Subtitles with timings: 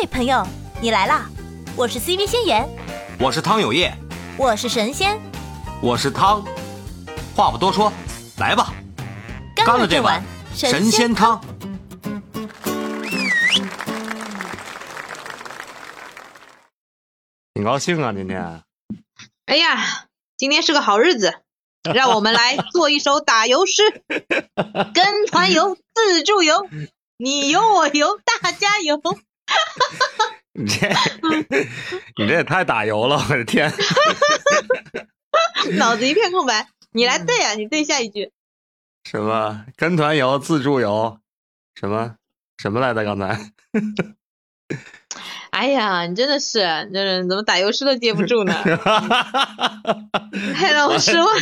[0.00, 0.42] 嘿，朋友，
[0.80, 1.28] 你来啦！
[1.76, 2.66] 我是 CV 仙言，
[3.18, 3.94] 我是汤有业，
[4.38, 5.20] 我是神仙，
[5.82, 6.42] 我是汤。
[7.36, 7.92] 话不多说，
[8.38, 8.72] 来吧，
[9.54, 10.24] 干了这碗
[10.54, 11.38] 神仙汤。
[17.52, 18.62] 挺高兴啊，今天。
[19.44, 20.06] 哎呀，
[20.38, 21.34] 今天是个好日子，
[21.94, 23.82] 让我们来做一首打油诗，
[24.94, 26.66] 跟团游，自助游，
[27.18, 28.98] 你游我游，大家游。
[30.52, 30.88] 你这，
[32.16, 33.72] 你这也太打油了，我的天！
[35.78, 38.32] 脑子一片空白，你来对啊，你对下一句。
[39.04, 41.18] 什么跟团游、自助游？
[41.74, 42.16] 什么
[42.58, 43.04] 什么来的？
[43.04, 43.38] 刚才？
[45.50, 46.60] 哎呀，你真的是，
[46.92, 48.52] 这怎么打油诗都接不住呢？
[50.54, 51.34] 太让我失望了。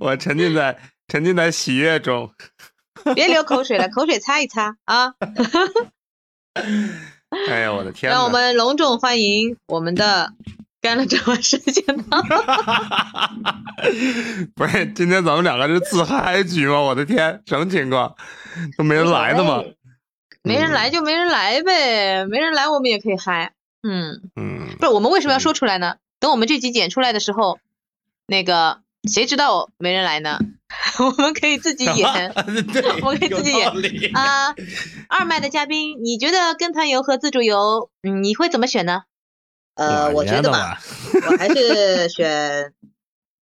[0.00, 2.32] 我沉浸在沉浸在喜悦中。
[3.14, 5.14] 别流口水了，口水擦一擦啊！
[7.48, 8.12] 哎呀，我的天！
[8.12, 10.32] 让我们隆重欢迎我们的
[10.80, 12.22] 干了这碗神仙汤。
[14.54, 16.80] 不是，今天咱们两个是自嗨局吗？
[16.80, 18.14] 我的天，什么情况？
[18.76, 19.62] 都没人来的吗？
[20.42, 23.52] 没人来就没人来呗，没人来我们也可以嗨。
[23.82, 25.96] 嗯嗯，不是，我们为什么要说出来呢？
[26.20, 27.58] 等我们这集剪出来的时候，
[28.26, 30.38] 那个谁知道没人来呢？
[30.98, 32.32] 我们可以自己演，
[33.02, 34.54] 我们可以自己演啊。
[35.08, 39.02] 二麦的嘉宾，你觉得跟团游和自助游，嗯，你会怎么选呢？
[39.74, 40.78] 呃，我觉得吧，
[41.30, 42.72] 我还是选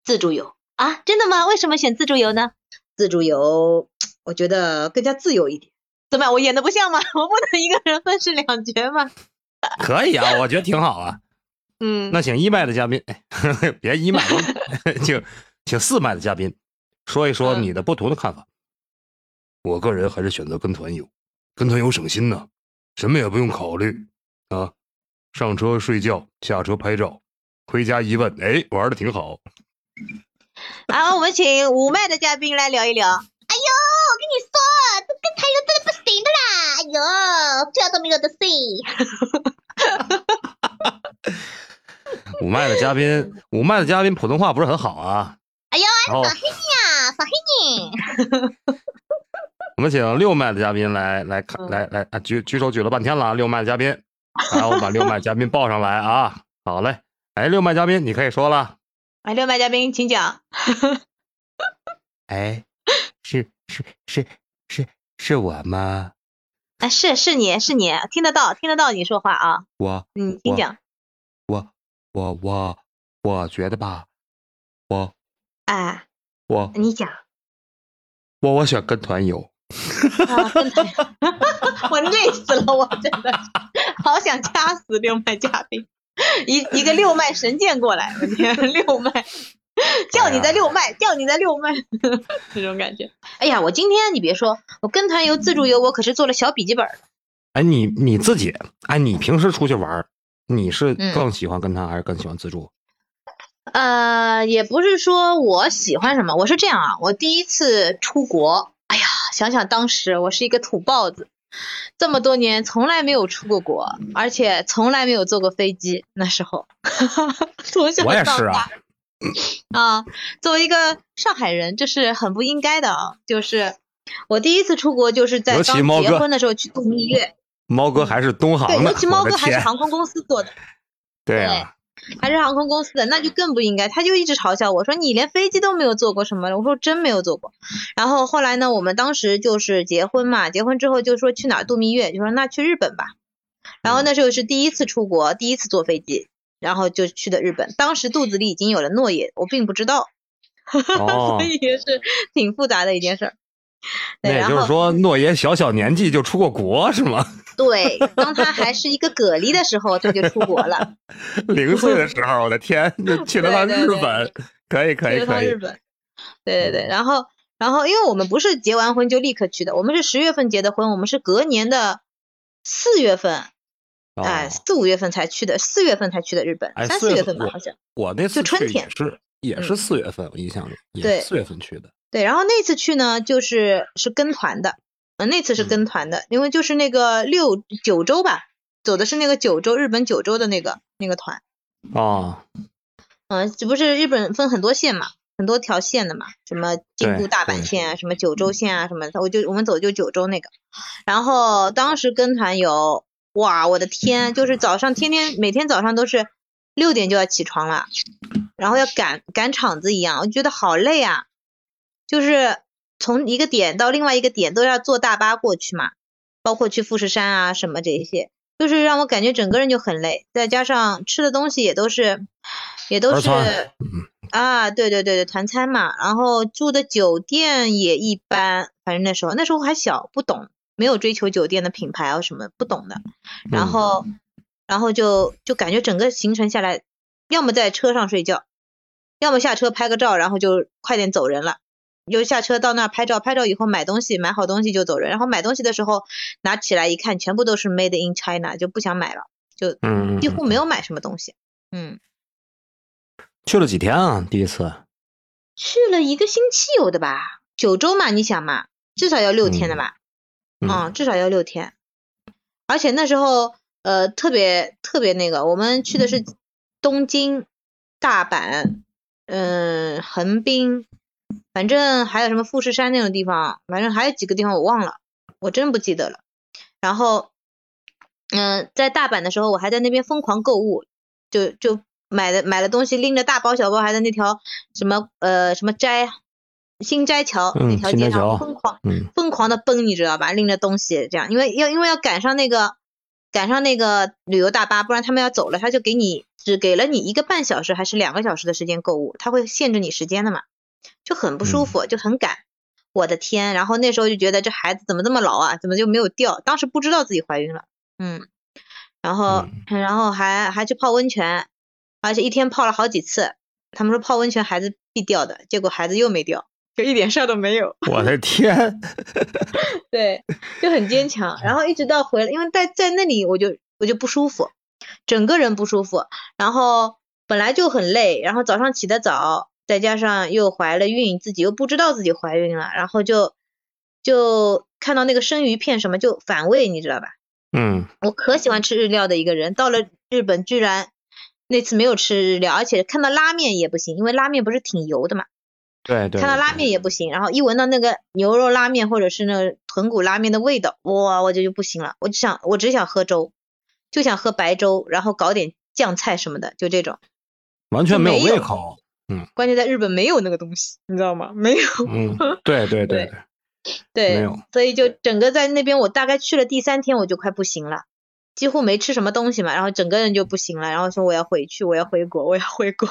[0.04, 1.02] 自助游 啊。
[1.06, 1.46] 真的吗？
[1.48, 2.52] 为什么选自助游呢？
[2.96, 3.90] 自助游，
[4.24, 5.72] 我觉得更加自由一点。
[6.10, 6.34] 怎么样？
[6.34, 7.00] 我演的不像吗？
[7.14, 9.10] 我不能一个人分饰两角吗？
[9.80, 11.20] 可以啊，我觉得挺好啊。
[11.80, 13.02] 嗯，那请一麦的嘉宾，
[13.80, 14.22] 别一麦，
[15.04, 15.24] 请
[15.66, 16.56] 请四麦的嘉宾。
[17.06, 18.46] 说一说你的不同的看法。
[19.64, 21.10] 我个人还是选择跟团游，
[21.56, 22.48] 跟团游省心呢，
[22.96, 24.08] 什么也不用考虑
[24.50, 24.72] 啊，
[25.34, 27.22] 上车睡觉，下车拍照，
[27.66, 29.40] 回家一问，哎，玩的挺好。
[30.94, 33.08] 好，我们请五麦的嘉宾来聊一聊。
[33.10, 33.64] 哎呦，
[34.06, 34.52] 我跟你说，
[35.08, 36.40] 这跟团游真的不行的啦！
[36.78, 37.02] 哎呦，
[37.74, 38.38] 这都没有的睡。
[42.46, 45.39] 五麦的嘉宾，五麦的嘉宾普通话不是很好啊。
[45.70, 47.92] 哎呦，扫黑呀，扫黑你！
[49.78, 53.90] 我们请六麦的嘉宾来来看，来来啊，举举手举了半天了啊，六麦的嘉宾，
[54.56, 56.42] 来，我把六麦嘉宾报上来啊。
[56.66, 57.02] 好嘞，
[57.36, 58.78] 哎，六麦嘉宾你可以说了。
[59.22, 60.42] 哎，六麦嘉宾请讲。
[62.28, 62.66] 哎，
[63.24, 64.28] 是是是
[64.70, 64.88] 是
[65.18, 66.14] 是我吗？
[66.80, 69.66] 哎，是是你是你，听得到听得到你说话啊。
[69.78, 70.78] 我嗯，请讲。
[71.48, 71.72] 我
[72.12, 72.78] 我我
[73.22, 74.06] 我觉得吧，
[74.88, 75.14] 我。
[75.70, 76.06] 哎，
[76.48, 77.08] 我你讲，
[78.42, 79.52] 我我选跟团游，
[80.28, 81.16] 啊，跟团，
[81.92, 83.40] 我累死了，我真的
[84.04, 85.86] 好想掐死六麦嘉宾，
[86.48, 89.12] 一一个六脉神剑过来，我天，六脉，
[90.12, 91.70] 叫你在六麦，叫你在六脉，
[92.52, 93.12] 这种感觉。
[93.38, 96.98] 哎呀，我今天你别说，我跟团游、自助游，我可是做了小笔记本的。
[97.54, 98.56] 哎，你你自己，
[98.88, 100.08] 哎，你平时出去玩，
[100.48, 102.72] 你是更喜欢跟团还是更喜欢自助？
[103.66, 109.04] 呃，也不是说我喜欢什么，我是这样啊，我第一次出国，哎呀，
[109.34, 111.28] 想想当时我是一个土包子，
[111.98, 116.68] 这么多年从来没有出过国，而且从来没有坐过飞机，那时候，
[117.64, 118.70] 从小我也是啊，
[119.76, 120.06] 啊，
[120.42, 123.76] 作为一个上海人，这是很不应该的啊，就是
[124.28, 127.36] 我第一次出国就是在刚结婚的时候去度蜜月，
[127.68, 130.50] 猫哥还是东航的，对，尤其猫哥还是航空公司做的，
[131.24, 131.76] 对啊。
[132.22, 133.88] 还是航空公司的，那就更不应该。
[133.88, 137.54] 他就一直嘲笑我说：“你连飞机都没有坐过什么？”我说：“真没有坐过。”
[137.96, 143.06] 然后后来呢，我们当时就是结婚嘛，结婚之后就说去哪儿度蜜月，就说那去日本吧。
[143.84, 146.28] 然后那时候是第一次出国，第一次坐飞机，
[146.60, 147.74] 然后就去的日本。
[147.78, 150.08] 当时肚子里已经有了诺言，我并不知道，
[150.72, 151.84] 所以也是
[152.34, 153.34] 挺复杂的一件事儿。
[154.22, 157.26] 那也就是说，诺言小小年纪就出过国是吗？
[157.60, 160.96] 对，当他还是一个蛤蜊的时候，他就出国了。
[161.50, 164.32] 零岁的时候，我的天，就去了趟日本，
[164.70, 165.48] 可以可以可以。
[165.48, 165.78] 日本，
[166.46, 167.26] 对对对，然后
[167.58, 172.00] 然后，因为我们不是结完婚就立刻去的，我们是十月份结的婚，我们是隔年的
[172.64, 173.44] 四月份，
[174.16, 177.76] 哎，四五月份才去的，四月份才去的日本，三四月份吧，好像。
[177.96, 181.90] 我那次春天是也是四月份，我印象里也是四月份去的。
[182.10, 184.76] 对，然后那次去呢，就是是跟团的，
[185.20, 188.48] 嗯，那次是跟团的，因为就是那个六九州吧，
[188.84, 191.42] 走的是那个九州，日本九州的那个那个团。
[191.94, 192.38] 哦。
[193.28, 195.08] 嗯，这不是日本分很多线嘛，
[195.38, 200.50] 很多条线的嘛，什么京都大阪线啊，什么九州线啊，什么，我就我们走就九州那个。
[201.06, 206.28] 然后当时跟团有哇，我的天，就是早上天天每天早上都是
[206.74, 207.86] 六点就要起床了，
[208.56, 211.26] 然后要赶赶场子一样，我觉得好累啊，
[212.08, 212.58] 就是
[213.00, 215.92] 从一个点到另外一个点都要坐大巴过去嘛，
[216.44, 222.26] 包括去富士山啊什么这些，就是让我感觉整个人就很累，再加上吃的东西也都是
[222.90, 223.30] 也都是
[224.32, 233.02] 啊，对对对对，团餐嘛，然后住的酒店也一般，反正那时候那时候还小，不懂，没有追求酒店的品牌啊什么，不懂的，
[233.50, 234.06] 然后
[234.68, 236.84] 然后就就感觉整个行程下来，
[237.30, 238.44] 要么在车上睡觉，
[239.20, 241.58] 要么下车拍个照，然后就快点走人了。
[242.10, 245.10] 就下车到那儿拍照，拍照以后买东西，买好东西就走人。
[245.10, 246.04] 然后买东西的时候
[246.42, 249.24] 拿起来一看，全部都是 Made in China，就不想买了，
[249.56, 251.36] 就嗯，几乎没有买什么东西。
[251.72, 252.00] 嗯，
[253.46, 254.26] 去了几天啊？
[254.30, 254.74] 第一次，
[255.56, 259.98] 去了一个星期有的吧，九州嘛，你想嘛，至少要六天的吧？
[260.60, 261.74] 嗯嗯，至少要六天。
[262.68, 266.24] 而且那时候呃特别特别那个，我们去的是
[266.82, 267.46] 东京、
[268.00, 268.82] 大阪、
[269.26, 270.86] 嗯、横滨，
[271.60, 274.96] 反正还有什么富士山那种地方，反正还有几个地方我忘了，
[275.40, 276.22] 我真不记得了。
[276.80, 277.32] 然后
[278.32, 280.86] 嗯、在大阪的时候，我还在那边疯狂购物，
[281.30, 284.40] 就就买的买了东西，拎着大包小包，还在那条
[284.74, 286.08] 什么呃什么斋
[286.80, 290.32] 新斋桥、嗯那条街上疯狂嗯疯狂的奔，你知道吧？
[290.32, 292.76] 拎着东西这样，因为要因为要赶上那个
[293.34, 300.44] 赶上那个旅游大巴，不然他们要走了，他就给你只给了你一个半小时还是两个小时的时间购物，他会限制你时间的嘛，
[301.04, 302.38] 就很不舒服，就很赶。
[302.92, 303.54] 我的天！
[303.54, 305.58] 然后那时候就觉得这孩子怎么这么老啊？
[305.58, 306.40] 怎么就没有掉？
[306.40, 307.66] 当时不知道自己怀孕了，
[308.00, 308.28] 嗯，
[309.02, 311.48] 然后然后还还去泡温泉，
[312.02, 313.36] 而且一天泡了好几次。
[313.72, 317.76] 他们说泡温泉孩子必掉的，结果孩子又没掉，就一点事儿都没有。
[317.92, 318.82] 我的天，
[319.92, 320.24] 对，
[320.60, 321.40] 就很坚强。
[321.44, 324.50] 然后一直到回来，因为在在那里我就我就不舒服，
[325.06, 326.06] 整个人不舒服，
[326.36, 326.96] 然后
[327.28, 333.36] 本来就很累，然后早上起得早，再加上又怀了孕，自己又不知道自己怀孕了，然后就
[334.02, 337.10] 就看到那个生鱼片什么就反胃，你知道吧？
[337.56, 340.88] 嗯我可喜欢吃日料的一个人，到了日本居然
[341.48, 345.26] 那次没有吃日料，而且看到拉面也不行，因为拉面不是挺油的嘛。
[345.84, 353.32] 对对，看到拉面也不行，然后一闻到那个牛肉拉面或者是那个豚骨拉面的味道，哇，我就就不行了，我就想我只想喝粥，
[353.92, 356.98] 就想喝白粥，然后搞点酱菜什么的，就这种。
[357.70, 358.80] 完全没有就没有胃口。
[359.34, 361.32] 关键在日本没有那个东西，你知道吗？
[361.34, 363.12] 没有，嗯，对对对对
[363.94, 367.84] 对，没有所以就整个在那边，我大概去了第三天我就快不行了，
[368.36, 372.88] 几乎没吃什么东西嘛，然后整个人就不行了，然后说我要回去，我要回国，我要回国，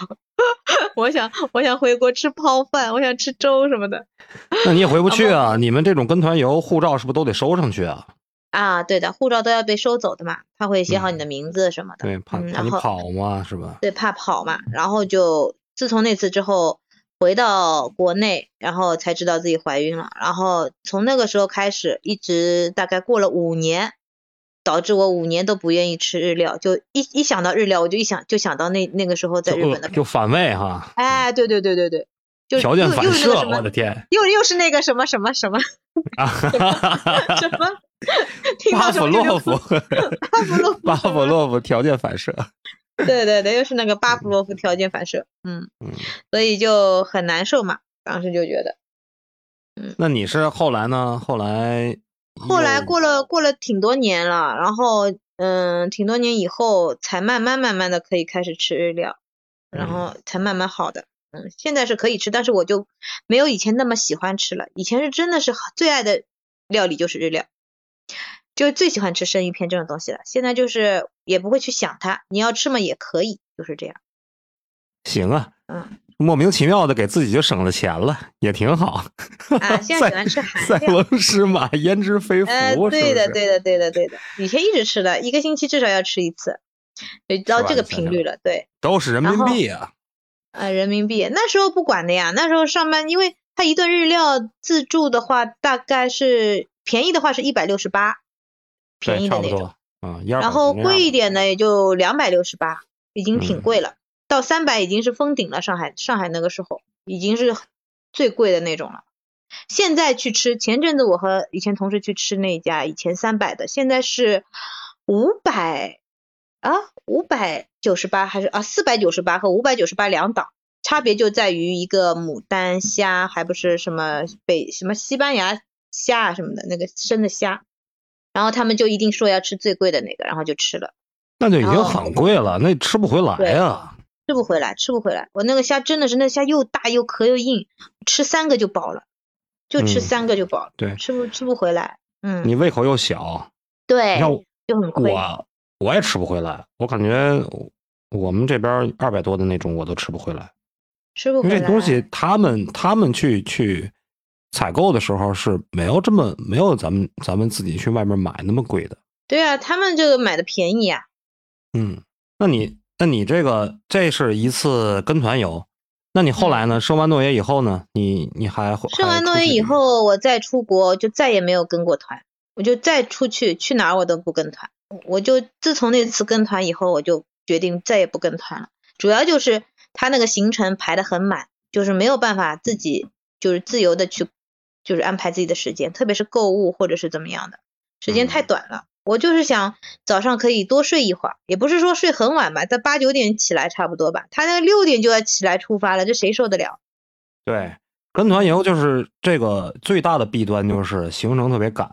[0.94, 4.06] 我想我想回国吃泡饭，我想吃粥什么的。
[4.66, 5.56] 那你也回不去啊！
[5.56, 8.06] 你们这种跟团游，护照是不是都得收上去啊？
[8.50, 12.04] 啊，对的，护照都要被收走的嘛，他会写好你的名字什么的。
[12.04, 13.78] 对，怕嗯，怕你跑嘛，是吧？
[13.80, 16.80] 对怕跑嘛，然后就自从那次之后
[17.20, 23.92] 回到国内，然后才知道自己怀孕了，然后从那个时候开始，一直大概过了五年，
[24.64, 32.08] 导致我五年都不愿意吃日料，就一一想到日料，我就一想就想到那那个时候在日本的，就反胃哈，哎，对对对对对，
[32.48, 35.60] 就条件反射，我的天又又是那个什么什么什么
[36.19, 36.26] 啊！
[37.38, 37.70] 什么，
[38.72, 39.52] 巴甫洛夫
[40.82, 42.35] 巴甫洛夫条件反射。
[43.07, 45.93] 对对对，又是那个巴甫洛夫条件反射，嗯，嗯，
[46.33, 48.76] 所以就很难受嘛，当时就觉得，
[49.97, 51.23] 那你是后来呢？
[51.25, 51.97] 后来
[52.35, 59.17] 后来过了过了挺多年了，然后嗯，挺多年以后才慢慢慢慢的可以开始吃日料，
[59.71, 62.88] 然后才慢慢好的，嗯，现在是可以吃，但是我就
[63.28, 66.25] 没有以前那么喜欢吃了，以前是真的是最爱的
[66.67, 67.45] 料理就是日料。
[68.58, 73.94] 就最喜欢吃生鱼片这种东西了，现在就是也不会去想它，你要吃嘛也可以，就是这样。
[75.04, 79.04] 行啊，嗯，莫名其妙的给自己就省了钱了，也挺好。
[79.60, 80.96] 啊， 现在喜欢吃海塞料。
[80.96, 84.18] 翁失马，焉知非福，呃，对的，对的，对的，对的。
[84.38, 86.58] 以前一直吃的，一个星期至少要吃一次，
[87.28, 88.38] 就到这个频率了。
[88.42, 89.92] 对，都是人民币啊。
[90.50, 98.16] 呃，人民币那时候不管的呀，那时候上班，因为他一顿日料自助的话，大概是便宜的话是一百六十八，
[98.99, 103.95] 便宜的那种，啊，然后贵一点的也就两百六十八，已经挺嗯贵了。
[104.26, 107.57] 到三百已经是封顶了，上海上海那个时候已经是
[108.12, 109.05] 最贵的那种了。
[109.69, 114.45] 现在去吃，前阵子我和以前同事去吃那家，以前三百的，现在是
[115.07, 116.00] 五百
[116.61, 116.73] 啊，
[117.07, 120.49] 五百九十八还是啊四百九十八和五百九十八两档，
[120.83, 127.64] 差别就在于一个牡丹虾，还不是什么北什么西班牙虾啊什么的那个生的虾，
[128.32, 130.92] 然后他们就一定说要吃最贵的那个，然后就吃了，
[131.38, 133.94] 那就已经很贵了，那吃不回来呀。
[134.26, 135.30] 吃不回来，吃不回来。
[135.32, 137.66] 我那个虾真的是那虾又大又壳又硬，
[138.04, 139.04] 吃三个就饱了，
[139.70, 141.97] 就吃嗯三个就饱了，对吃不吃不回来。
[142.20, 143.50] 嗯，你胃口又小，
[143.87, 145.11] 对你看我，就很亏。
[145.12, 145.47] 我
[145.78, 147.42] 我也吃不回来，我感觉
[148.11, 150.50] 我们这边二百多的那种我都吃不回来，
[151.14, 151.54] 吃不回来。
[151.54, 153.90] 为这东西他们他们去去
[154.50, 158.99] 采购的时候是没有这么没有咱们咱们自己去外面买那么贵的。
[159.26, 161.02] 对啊，他们这个买的便宜啊。
[161.73, 162.02] 嗯，
[162.38, 165.67] 那你那你这个这是一次跟团游，
[166.14, 166.81] 那你后来呢？
[166.81, 167.85] 生完诺言以后呢？
[167.93, 172.23] 你你还会嗯生完诺言以，后，我再出国就再也没有跟过团，
[172.55, 174.71] 我就再出去去哪儿我都不跟团。
[175.05, 178.69] 我就自从那次跟团以后，我就决定再也不跟团了。
[178.97, 179.62] 主要就是
[179.93, 184.26] 他那个行程排的很满，就是没有办法自己就是自由的去
[184.88, 187.59] 就是安排自己的时间，特别是购物或者是怎么样的，
[188.00, 188.85] 时间太短了。
[189.04, 189.75] 我就是想
[190.07, 194.25] 早上可以多睡一会儿，也不是说睡很晚吧，在八九点起来差不多吧。
[194.30, 196.78] 他那个六点就要起来出发了，这谁受得了？
[197.45, 197.76] 对，
[198.14, 201.87] 跟团游就是这个最大的弊端就是行程特别赶，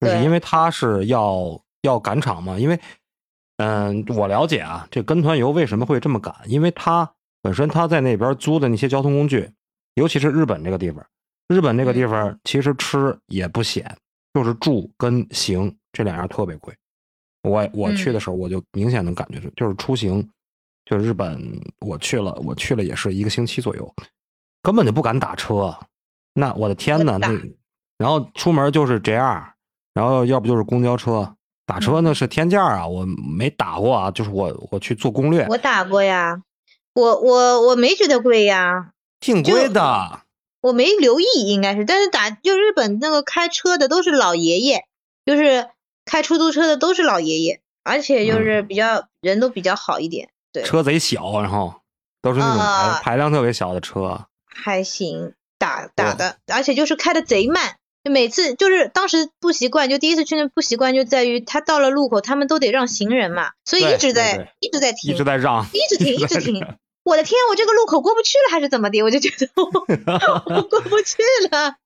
[0.00, 2.56] 就是对因为他是要要赶场嘛。
[2.56, 2.78] 因为，
[3.56, 6.32] 嗯，我了解啊，这跟团游为什么会这么赶？
[6.46, 9.50] 因为他本身他在那边租的那些交通工具，
[9.94, 11.04] 尤其是日本这个地方，
[11.48, 13.96] 日本那个地方其实吃也不显，
[14.34, 16.74] 就是住跟行这两样特别贵。
[17.42, 20.28] 我我去的时候，我就明显能感觉出，就是出行，
[20.84, 21.40] 就是日本，
[21.78, 23.94] 我去了，我去了也是一个星期左右，
[24.62, 25.72] 根本就不敢打车。
[26.34, 27.28] 那我的天呐，那
[27.98, 29.42] 然后出门就是 JR，
[29.94, 32.86] 然后要不就是公交车，打车那是天价啊！
[32.86, 36.42] 我没打过啊，就是我我去做攻略，我打过呀，
[36.94, 40.25] 我我我没觉得贵呀，挺贵的。
[40.60, 44.84] 我没留意应该是，但是打就日本那个开车的都是老爷爷，
[45.24, 45.68] 就是
[46.04, 51.74] 开出租车的都是老爷爷，而且就是比较、人都比较好一点，对，车贼小，然后
[52.22, 54.26] 都是那种排、啊排量特别小的车。
[54.46, 57.76] 还行，打打的，而且就是开的贼慢。
[58.02, 66.76] 就每次就是当时不习惯，就第一次去那不习惯就在于他到了路口，他们都得让行人嘛，所以一直在一直在停，一直在让，一直停，一直 停让。
[67.06, 69.00] 我的天，我这个路口过不去了还是怎么的？
[69.02, 69.64] 我就觉得我
[70.56, 71.22] 我过不去
[71.52, 71.76] 了，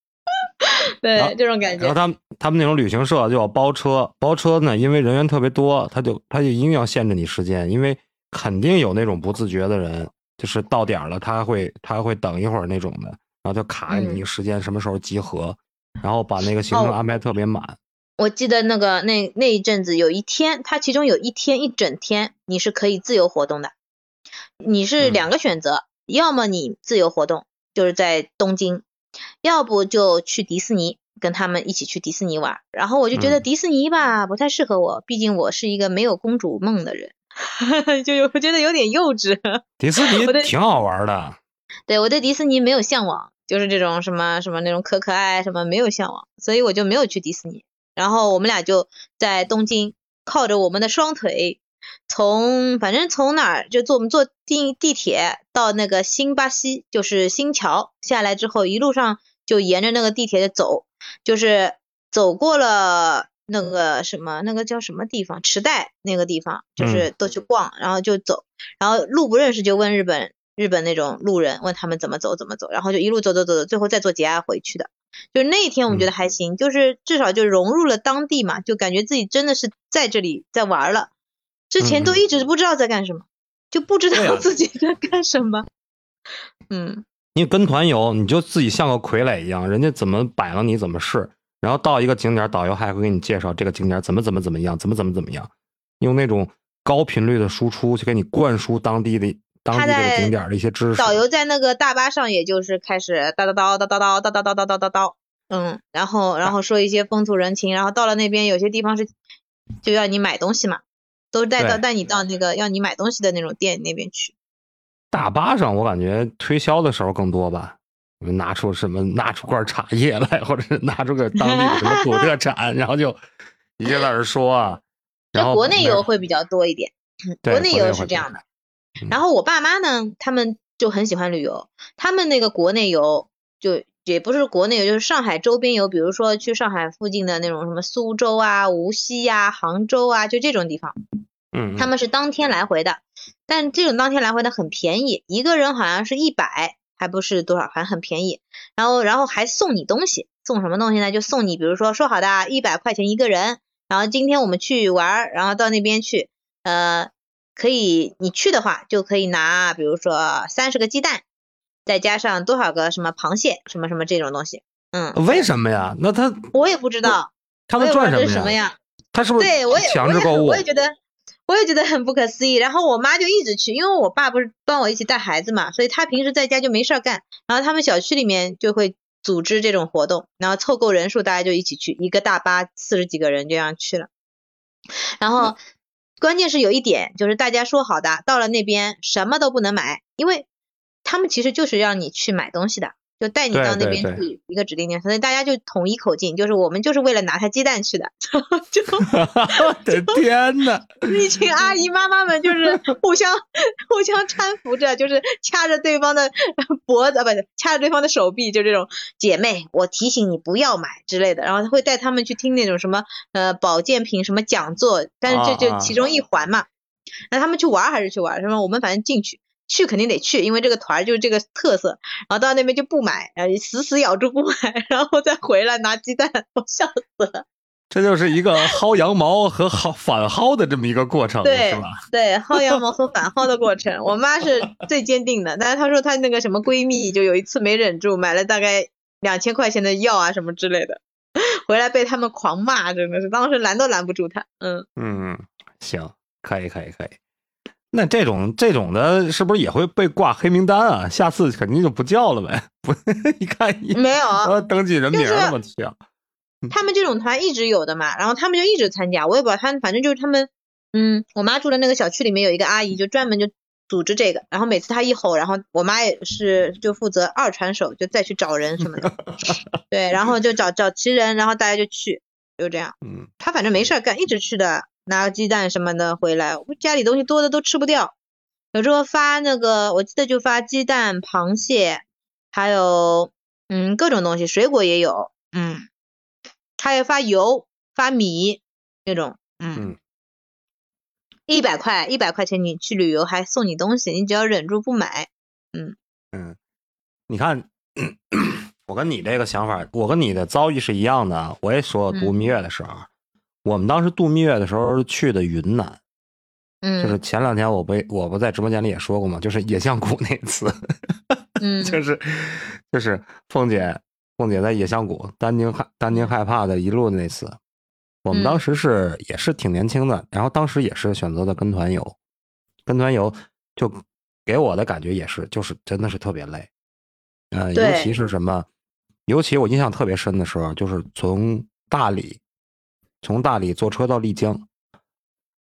[1.02, 1.84] 对这种感觉。
[1.84, 7.96] 然后他们他们那种旅行社就要包车，包车呢，因为人员特别多，他就他就一定要限制你时间，因为
[8.30, 10.08] 肯定有那种不自觉的人，
[10.38, 13.08] 就是到点儿了，他还会他还会等一会儿那种的，
[13.42, 15.54] 然后就卡你一个时间，什么时候集合，
[16.02, 17.76] 然后把那个行程哦安排特别满。
[18.16, 23.72] 我记得那个那那一阵子有一天，他其中有一天一整天你是可以自由活动的，
[24.64, 28.82] 你是嗯两个选择，要么你自由活动，就是在东京，
[29.40, 32.60] 要不就去迪士尼，跟他们一起去迪士尼玩。
[32.70, 37.12] 然后我就觉得嗯迪士尼吧不太适合我，毕竟我是一个没有公主梦的人，
[38.04, 39.40] 就有觉得有点幼稚。
[39.78, 41.36] 迪士尼挺好玩的，
[41.86, 47.64] 对我对迪士尼没有向往，就是这种什么什么那种可可爱什么没有向往，所以我就没有去迪士尼。
[47.94, 48.88] 然后我们俩就
[49.18, 51.60] 在东京靠着我们的双腿，
[52.08, 60.86] 从反正从哪儿就坐我们坐地地铁到那个新巴西，就是新桥下来之后，一路上就沿着那个地铁走，
[61.24, 61.74] 就是
[62.10, 68.44] 走过了那个什么那个叫什么地方，池袋那个地方，就是都去逛，然后就走，
[68.78, 74.90] 然后路不认识就问日本日本那种路人，问他们怎么走怎么走，然后就一路走走走走，最后再坐 JR 回去的。
[75.34, 81.10] 就是那一天我们觉得还行，就是至少就融入了当地嘛，就感觉自己真的是在这里在玩了。
[81.70, 83.20] 之前都一直不知道在干什么，
[83.70, 85.64] 就不知道 自己在干什么。
[86.68, 95.48] 嗯，你跟团游，你就自己像个傀儡一样，人家怎么摆了你怎么试，然后到一个景点，导游还会给你介绍这个景点怎么怎么怎么样，怎么怎么怎么样，
[96.00, 96.48] 用那种
[96.82, 100.98] 高频率的输出去给你灌输当地的当地这个景点的一些知识。
[100.98, 105.14] 导游在那个大巴上，也就是开始叨叨叨叨叨叨叨叨叨叨叨叨叨，
[105.48, 109.08] 嗯，然后然后说一些风土人情，然后到了那边有些地方是
[109.82, 110.80] 就要你买东西嘛，
[111.30, 114.34] 都带到带你到那个要你买东西的那种店那边去。
[115.10, 117.76] 大巴上，我感觉推销的时候更多吧，
[118.20, 123.16] 拿出什么拿出罐茶叶来，或者是拿出个当地的什么土特产，然后就
[123.78, 124.80] 一直在那儿说啊。
[125.32, 126.92] 然后国内游会比较多一点，
[127.42, 128.38] 国内游是这样的。
[128.38, 128.44] 嗯
[129.08, 133.28] 然后我爸妈呢，他们就很喜欢旅游，他们那个国内游
[133.60, 140.94] 就也不是国内游，就是上海周边游，比如说去上海附近的那种什么苏州啊、无锡呀、杭州啊，就这种地方，
[141.52, 142.98] 嗯，嗯他们是当天来回的，
[143.46, 148.40] 但这种当天来回的很便宜，一个人好像是一百，还不是多少，反正很便宜。
[148.74, 151.12] 然后然后还送你东西，送什么东西呢？
[151.12, 156.30] 就送你，比如说说好的一百块钱一个人，然后今天我们去玩，然后到那边去，
[156.62, 157.10] 呃，
[157.54, 161.20] 可以你去的话就可以拿，比如说三十个鸡蛋，
[161.90, 164.62] 再加上多少个什么螃蟹，什么什么这种东西。
[164.92, 165.96] 嗯，为什么呀？
[165.98, 167.32] 那他我也不知道，
[167.66, 168.28] 他们赚什么呀？
[168.32, 168.76] 是么呀？
[169.10, 170.56] 他是不是对，我也强制购物我也我？
[170.58, 170.88] 也觉得，
[171.48, 172.54] 我也觉得很不可思议。
[172.54, 177.24] 然后我妈就一直去，因为我爸不是帮我一起带孩子嘛，所以他平时在家就没事儿干。
[177.48, 184.06] 然后他们小区里面就会组织这种活动，然后凑够人数，大家就一起去，一个大巴四十几个人这样去了。
[185.18, 185.56] 然后
[186.20, 190.46] 关键是有一点，就是大家说好的，到了那边什么都不能买，因为
[191.10, 192.92] 他们其实就是让你去买东西的。
[193.18, 198.10] 就带你到那边去一个指定地方，所以大家就统一口径，就是我们就是为了拿他鸡蛋去的，
[198.72, 198.80] 就
[199.68, 200.80] 我的天呐！
[201.06, 203.36] 一群阿姨妈妈们就是互相
[203.90, 206.30] 互相搀扶着，就是掐着对方的
[206.86, 208.88] 脖子，啊不是掐着对方的手臂，就这种
[209.18, 211.42] 姐妹，我提醒你不要买之类的。
[211.42, 216.64] 然后他会带他们去听那种什么呃保健品什么讲座，但是这就其中一环嘛。
[217.30, 219.40] 那他们去玩还是去玩儿，什么我们反正进去。
[219.70, 222.00] 去肯定得去，因为这个团儿就是这个特色。
[222.28, 224.52] 然后到那边就不买，死死咬住不买，
[224.90, 227.46] 然后再回来拿鸡蛋，我笑死了。
[227.88, 231.88] 这就是一个薅羊毛和薅反薅的这么一个过程，对是吧？
[232.10, 235.56] 对，薅羊毛和反薅的过程，我妈是 最坚定的。
[235.56, 238.88] 但是她说她那个什么闺蜜，就有一次没忍住，买了大概
[239.20, 241.00] 两千块钱的药啊什么之类的，
[241.66, 244.46] 回来被他们狂骂，真的是当时拦都拦不住她。
[244.58, 245.38] 嗯，嗯，
[245.80, 246.10] 行，
[246.42, 247.08] 可以，可以，可以。
[247.92, 251.08] 那这种这种的，是不是也会被挂黑名单啊？
[251.08, 252.62] 下次肯定就不叫了呗？
[252.82, 252.94] 不，
[253.40, 255.92] 一看一没有，呃登记人名就是了，我天！
[256.70, 260.48] 他们这种团一直有的嘛，然后他们就一直参加，我也不知道他们，反正就是他们，
[260.92, 263.48] 嗯，我妈住的那个小区里面有一个阿姨，就专门就
[263.88, 269.12] 组织这个，然后每次她一吼，然后我妈也是就负责二传手，就再去找人什么的，
[269.90, 272.22] 对，然后就找找齐人，然后大家就去，
[272.58, 272.92] 就这样。
[273.04, 278.14] 嗯，她反正没事儿干，一直去的，拿个鸡蛋什么的回来，我家里东西多的都吃不掉，
[278.72, 282.00] 有时候发那个，我记得就发鸡蛋、螃蟹，
[282.50, 283.30] 还有
[283.68, 285.88] 嗯各种东西，水果也有，嗯。
[286.82, 288.62] 还有发油、发米
[289.04, 289.96] 那种，嗯嗯，
[291.44, 295.28] 一百块，一百块钱你去旅游还送你东西，你只要忍住不买，
[295.72, 295.98] 嗯
[296.32, 296.56] 嗯，
[297.26, 297.68] 你看，
[298.88, 301.54] 我跟你这个想法，我跟你的遭遇是一样的啊。
[301.60, 302.96] 我也说度蜜月的时候，
[303.62, 306.00] 我们当时度蜜月的时候去的云南，
[306.80, 310.72] 嗯，就是前两天我不我不在直播间里也说过嘛，就是野象谷那次，
[311.60, 312.18] 嗯， 就是
[312.90, 314.00] 就是凤姐
[314.36, 317.50] 凤姐在野象谷担惊害担惊害怕的一路的那次，
[318.22, 318.44] 我们嗯。
[318.44, 322.16] 当时是也是挺年轻的，然后当时也是选择的跟团游，
[322.84, 323.32] 跟团游
[323.76, 323.92] 就
[324.46, 326.66] 给我的感觉也是就是真的是特别累，
[327.50, 328.64] 呃，尤其是什么，
[329.26, 332.40] 尤其我印象特别深的时候，就是从大理
[333.22, 334.68] 从大理坐车到丽江，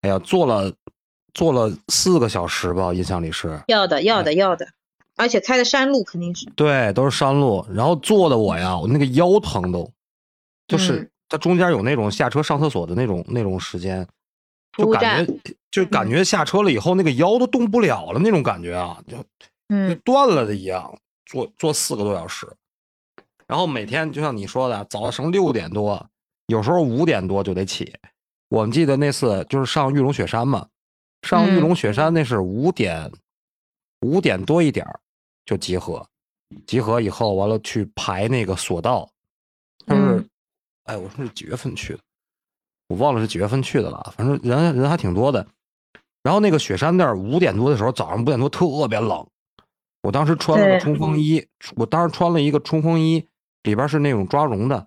[0.03, 0.73] 哎呀，坐了
[1.33, 3.63] 坐了四个小时吧，印象里是。
[3.69, 4.67] 要的要的要的，
[5.17, 9.91] 而且开的山路肯定是，对，都是山路，然后坐的我呀，我那个腰疼都，
[10.67, 11.11] 就是嗯。
[11.27, 14.07] 它中间有那种下车上厕所的那种那种时间，
[14.77, 19.25] 就感觉就感觉下车了以后那个腰都动不了了那种感觉啊，就就。
[19.71, 22.47] 嗯断了的一样，坐坐四个多小时，
[23.47, 26.07] 然后每天就像你说的，早上六点多，
[26.47, 27.93] 有时候五点多就得起。
[28.49, 30.67] 我们记得那次就是上玉龙雪山嘛，
[31.23, 31.61] 上玉嗯。
[31.61, 33.11] 龙雪山那是五点
[34.03, 35.01] 五点多一点儿
[35.47, 36.07] 就集合，
[36.67, 39.09] 集合以后完了去排那个索道，
[39.87, 40.29] 就是，嗯。
[40.85, 42.01] 哎，我说是几月份去的，
[42.89, 45.47] 我忘了是几月份去的了，反正人人还挺多的。
[46.23, 49.27] 然后那个雪山那儿五点多的时候，早上五点多特别冷，
[50.03, 53.27] 我当时穿了个冲锋衣，我当时穿了一个冲锋衣，
[53.63, 54.87] 里边是那种抓绒的，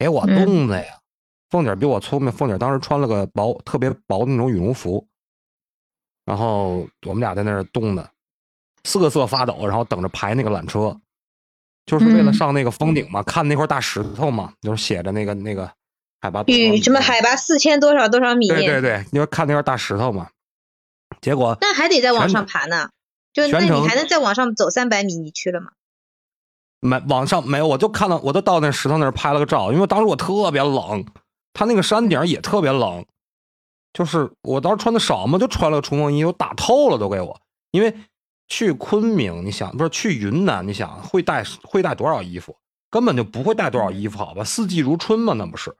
[0.00, 0.94] 给我嗯冻的呀。
[1.50, 5.06] 凤姐比我聪明，凤姐当时穿了个薄、特别薄的那种羽绒服，
[6.24, 8.08] 然后我们俩在那儿冻的，
[8.84, 10.98] 瑟瑟发抖，然后等着排那个缆车，
[11.86, 15.70] 就是为了嗯上那个峰顶嘛，看那块大石头嘛，就是写着那个那个
[16.20, 16.44] 海拔
[16.82, 20.30] 什么海拔四千多少多少米，对对对，因为看那块大石头嘛，
[21.20, 22.90] 结果那还得再往上爬呢，
[23.32, 25.72] 就那你还能再往上走三百米，你去了吗？
[26.80, 31.04] 没网上没有，我就看到我就到那石头那儿拍了个照，因为当时我特别冷，
[31.52, 33.04] 它那个山顶也特别冷，
[33.92, 37.40] 就是我当时穿的少嘛，就穿了个冲锋衣，我打透了都给我，
[37.70, 37.94] 因为
[38.48, 42.56] 去昆明，你想不是去云南，你想会带会带多少衣服？
[42.90, 44.42] 根本就不会带多少衣服，好吧？
[44.42, 45.72] 四季如春嘛，那不是？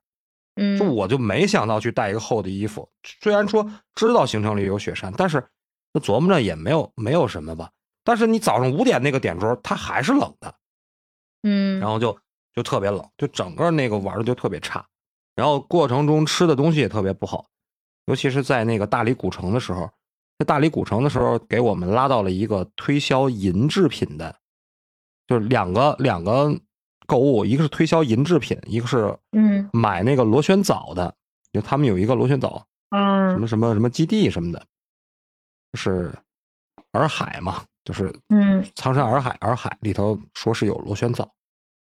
[0.57, 2.89] 嗯就，我就没想到去带一个厚的衣服，
[3.21, 5.43] 虽然说知道行程里有雪山，但是
[5.93, 7.71] 就琢磨着也没有没有什么吧。
[8.05, 10.55] 但是你早上五点那个点钟，它还是冷的，
[11.43, 12.17] 嗯，然后就
[12.55, 14.87] 就特别冷，就整个那个玩的就特别差，
[15.35, 17.47] 然后过程中吃的东西也特别不好，
[18.07, 19.91] 尤其是在那个大理古城的时候，
[20.39, 24.37] 在大理古城的时候给我们拉到了一个推销银制品的，
[25.27, 26.55] 就是两个两个
[27.07, 29.69] 购物，一个是推销银制品，一个是嗯。
[29.73, 31.15] 买那个螺旋藻的，
[31.53, 34.67] 就他们有一个螺旋藻，什嗯么什么什么基地什么的，
[35.73, 36.13] 就是
[36.93, 41.29] 洱海嘛，就是嗯苍山洱海，洱海里头说是有螺旋藻，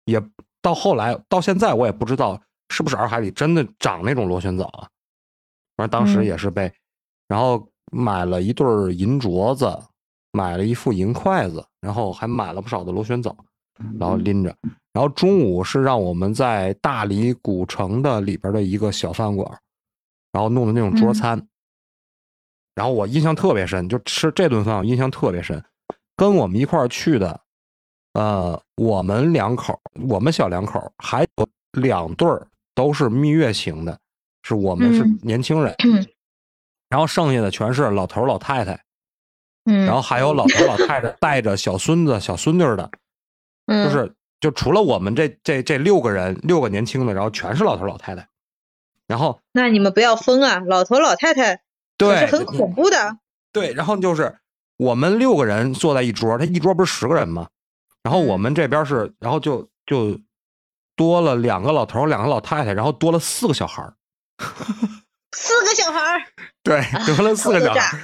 [0.05, 0.21] 也
[0.61, 4.87] 到后来到现在我也不知道是不是洱海里真的长那种螺旋藻啊。
[5.75, 6.71] 反正当时嗯也是被，
[7.27, 9.77] 然后买了一对银镯子，
[10.31, 13.35] 买了一副银筷子，然后还买了不少的螺旋藻，
[13.99, 14.55] 然后拎着。
[14.93, 19.59] 然后中午是让我们在大理古城的里边的一个小饭馆，
[20.31, 21.47] 然后弄的那种桌嗯餐。
[22.75, 25.61] 然后我印象特别深，就吃这顿饭我印象特别深。
[26.17, 27.39] 跟我们一块儿去的，
[28.13, 33.97] 呃，我们两口，我们小两口，还有两对儿都是蜜月型的，
[34.41, 35.19] 是我们是嗯。
[35.21, 36.05] 年轻人，嗯。
[36.89, 38.83] 然后剩下的全是老头老太太，
[39.65, 42.89] 嗯，然后还有老头老太太带着小孙子 小孙女的，
[43.67, 43.85] 嗯。
[43.85, 48.27] 就是就除了我们这这这六个人，六个年轻的，然后全是老头老太太，
[49.05, 51.61] 然后那你们不要疯啊，老头老太太可
[51.97, 53.17] 对是很恐怖的。
[53.51, 54.37] 对，然后就是
[54.77, 57.47] 我们六个人坐在一桌，他一桌不是十个人吗？
[58.03, 60.17] 然后我们这边是，然后就就
[60.95, 63.93] 多了两个老头，两个老太太，然后多了四个小孩儿，
[65.35, 66.21] 四个小孩儿，
[66.63, 67.97] 对，多了四个小孩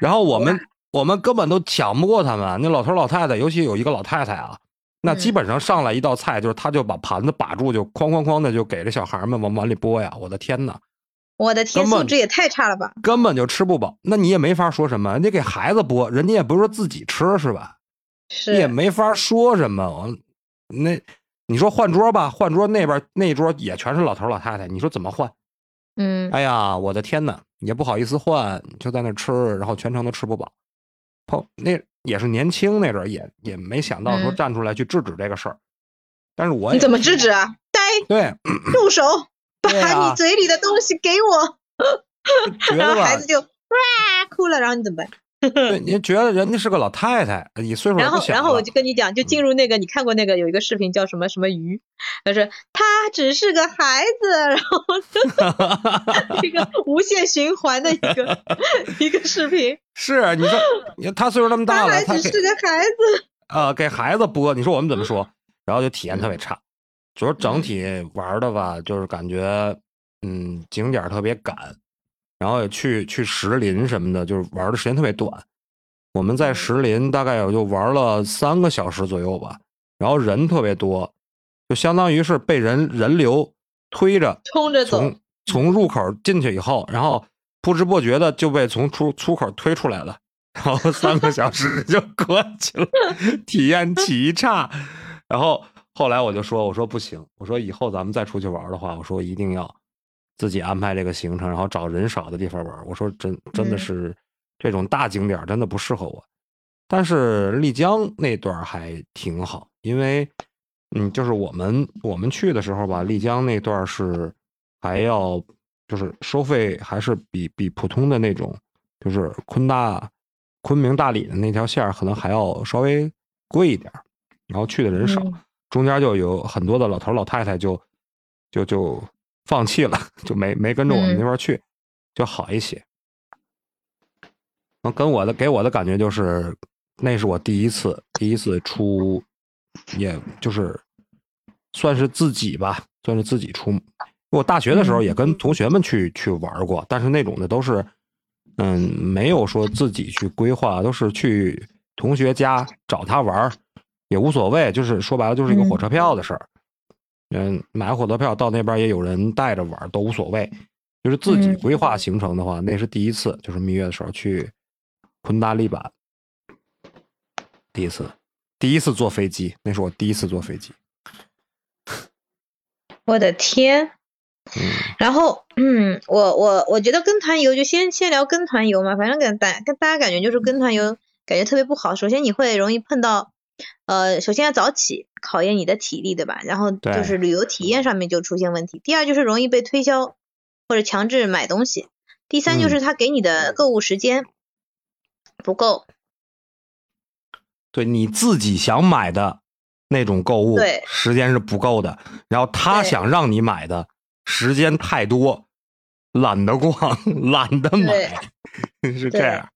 [0.00, 0.60] 然后我们
[0.92, 4.56] 我们根本都抢不过他们，那老头老太太，尤其有一个老太太啊，
[5.02, 10.12] 那基嗯本上上来一道菜，就是他就把盘子把住，就哐哐哐的就给这小孩们往碗里拨呀！
[10.20, 10.78] 我的天呐，
[11.38, 12.92] 我的天，素质也太差了吧？
[13.02, 13.96] 根本就吃不饱。
[14.02, 17.76] 那你也没法说什么，你给孩子播，人家也不是说自己吃是吧？
[18.28, 19.88] 是你也没法说什么。
[19.88, 20.16] 我
[20.66, 21.00] 那
[21.46, 25.32] 你说换桌吧，换桌那边那桌也全是老头老太太，你说怎么换？
[25.96, 30.52] 嗯哎呀，我的天呐，也不好意思换，就在那吃，然后全程都吃不饱。
[31.26, 35.56] 碰那也是年轻那阵儿，也也没想到说嗯站出来去制止这个事儿。
[36.34, 37.54] 但是我也你怎么制止啊？
[37.70, 38.34] 呆，对
[38.72, 39.02] 住手！
[39.70, 41.58] 把你嘴里的东西给我。
[42.76, 43.16] 然后孩？
[43.16, 43.46] 子就哇
[44.30, 45.08] 哭了，然后你怎么办？
[45.40, 51.80] 对，你觉得人家是个老太太，你岁数也然后，然后我就跟你讲，就进入那个你看过那个有一个视频叫什么什么鱼，
[52.24, 58.38] 他说他只是个孩子， 然后 一个无限循环的一个
[58.98, 60.58] 一个视频，是你说，
[60.96, 63.24] 你看他岁数那么大了，他还只是个孩子。
[63.46, 65.28] 啊、给孩子播，你说我们怎么说？
[65.64, 66.58] 然后就体验特别差，
[67.18, 69.76] 主要整体玩的吧，就是感觉
[70.22, 71.52] 嗯景点特别赶，
[72.38, 75.28] 然后也去去石林什么的，就是玩的时间特别短。
[76.14, 79.58] 我们在石林大概也就玩了三个小时左右吧，
[79.98, 81.12] 然后人特别多，
[81.68, 83.52] 就相当于是被人人流
[83.90, 87.24] 推着冲着走，从从入口进去以后，然后
[87.60, 90.16] 不知不觉的就被从出出口推出来了，
[90.54, 92.86] 然后三个小时 就过去了，
[93.44, 94.70] 体验极差。
[95.26, 95.64] 然后
[95.98, 99.68] 后来我就说，我说不行，我说以后咱们再出去玩的话，我说一定要
[100.36, 102.86] 自己安排这个行程，然后找人少的地方玩。
[102.86, 104.16] 我说真真的嗯是
[104.60, 106.24] 这种大景点真的不适合我。
[106.86, 110.30] 但是丽江那段儿还挺好，因为
[110.94, 114.32] 嗯，就是我们我们去的时候吧，丽江那段儿是
[114.80, 115.42] 还要
[115.88, 118.56] 就是收费还是比比普通的那种，
[119.00, 120.08] 就是昆大
[120.62, 123.12] 昆明大理的那条线可能还要稍微
[123.48, 123.92] 贵一点，
[124.46, 125.34] 然后去的人少，嗯
[125.70, 127.80] 中间就有很多的老头老太太就
[128.50, 129.02] 就就
[129.44, 131.60] 放弃了， 就没没跟着我们嗯那边儿去，
[132.14, 132.82] 就好一些。
[134.82, 136.56] 那跟我的给我的感觉就是，
[137.02, 139.22] 那是我第一次第一次出，
[139.96, 140.78] 也就是
[141.72, 143.74] 算是自己吧，算是自己出。
[144.30, 147.84] 我大学的时候也跟同学们去去玩过，但是那种的都是，
[148.58, 153.52] 嗯，没有说自己去规划，都是去同学家找他玩儿，
[154.08, 156.48] 也无所谓，就是说白了就是一个火车票的事儿。
[157.30, 160.50] 嗯，买火车票到那边也有人带着玩儿，都无所谓。
[161.02, 164.50] 就是自己嗯规划行程的话，那是第一次，就是蜜月的时候去
[165.22, 165.92] 昆大丽版，
[167.72, 168.10] 第一次，
[168.58, 170.72] 第一次坐飞机，那是我第一次坐飞机。
[173.06, 173.92] 我的天！
[174.56, 174.62] 嗯，
[174.98, 181.94] 然后，嗯，我我我觉得跟团游就先先聊跟团游嘛，反正跟大跟大家感觉就是跟团游感觉特别不好。
[181.94, 183.30] 首先你会容易碰到，
[183.86, 186.40] 呃，首先要早起，考验你的体力，对吧？
[186.44, 188.80] 然后就是旅游体验上面就出现问题。
[188.84, 190.16] 第二就是容易被推销
[190.68, 191.88] 或者强制买东西。
[192.28, 194.24] 第三就嗯是他给你的购物时间
[195.38, 195.86] 不够。
[197.72, 199.40] 对你自己想买的，
[199.88, 203.88] 那种购物对时间是不够的，然后他想让你买的
[204.24, 205.48] 时间太多，
[206.12, 206.98] 懒得逛，
[207.30, 208.20] 懒得买，
[208.82, 209.48] 是这样。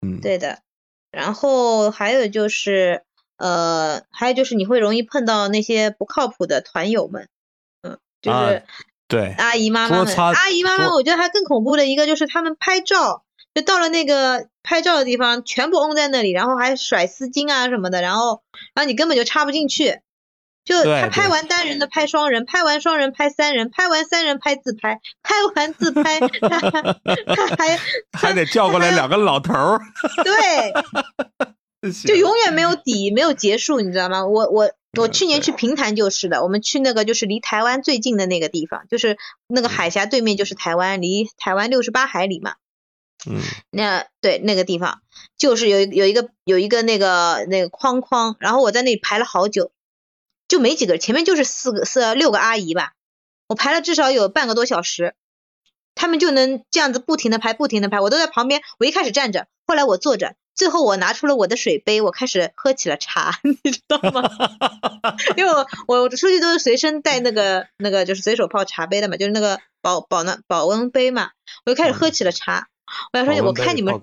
[0.00, 0.62] 嗯，对的。
[1.10, 3.02] 然后还有就是，
[3.38, 7.28] 呃，还有就是你会容易碰到那些不靠谱的团友们，
[7.82, 8.62] 嗯，就啊是
[9.08, 13.24] 对，阿姨妈妈们，阿姨妈妈，我觉得还更恐怖的一个就是他们拍照，
[13.54, 18.42] 就到了那个拍照的地方，全部拥在那里，然后还甩丝巾啊什么的，然后
[18.74, 20.00] 然后你根本就插不进去。
[20.64, 27.80] 就他拍完单人的拍双人，拍完双人拍三人，拍完三人拍自拍，拍完自拍他他还
[28.12, 29.80] 还得叫过来两个老头儿，
[30.22, 30.74] 对，
[31.92, 34.26] 就永远没有底，没有结束，你知道吗？
[34.26, 42.54] 我我我去年去平潭就是的，我们去那个就是离台湾最近的那个地方，就是那个海峡对面就是台湾，离台湾六十八海里嘛。
[43.28, 43.40] 嗯
[43.72, 45.02] 那对那个地方
[45.36, 49.72] 就是有有一个有一个那个那个框框，然后我在那里排了好久，
[50.46, 52.92] 就没几个人，前面就是四个四六个阿姨吧，
[53.48, 55.16] 我排了至少有半个多小时，
[55.94, 64.22] 他们就能这样子不停的拍不停的拍，我都在旁边，我一开始站着，后来我坐着，最后我拿出了我的水杯，我开始喝起了茶， 你知道吗？
[65.36, 71.30] 因为我我我出去都是随身带那个那个就是随手泡茶杯的嘛，就是那个保保暖保温杯嘛，
[71.64, 72.68] 我就开始喝起了茶。
[73.12, 73.94] 我想说，我看你们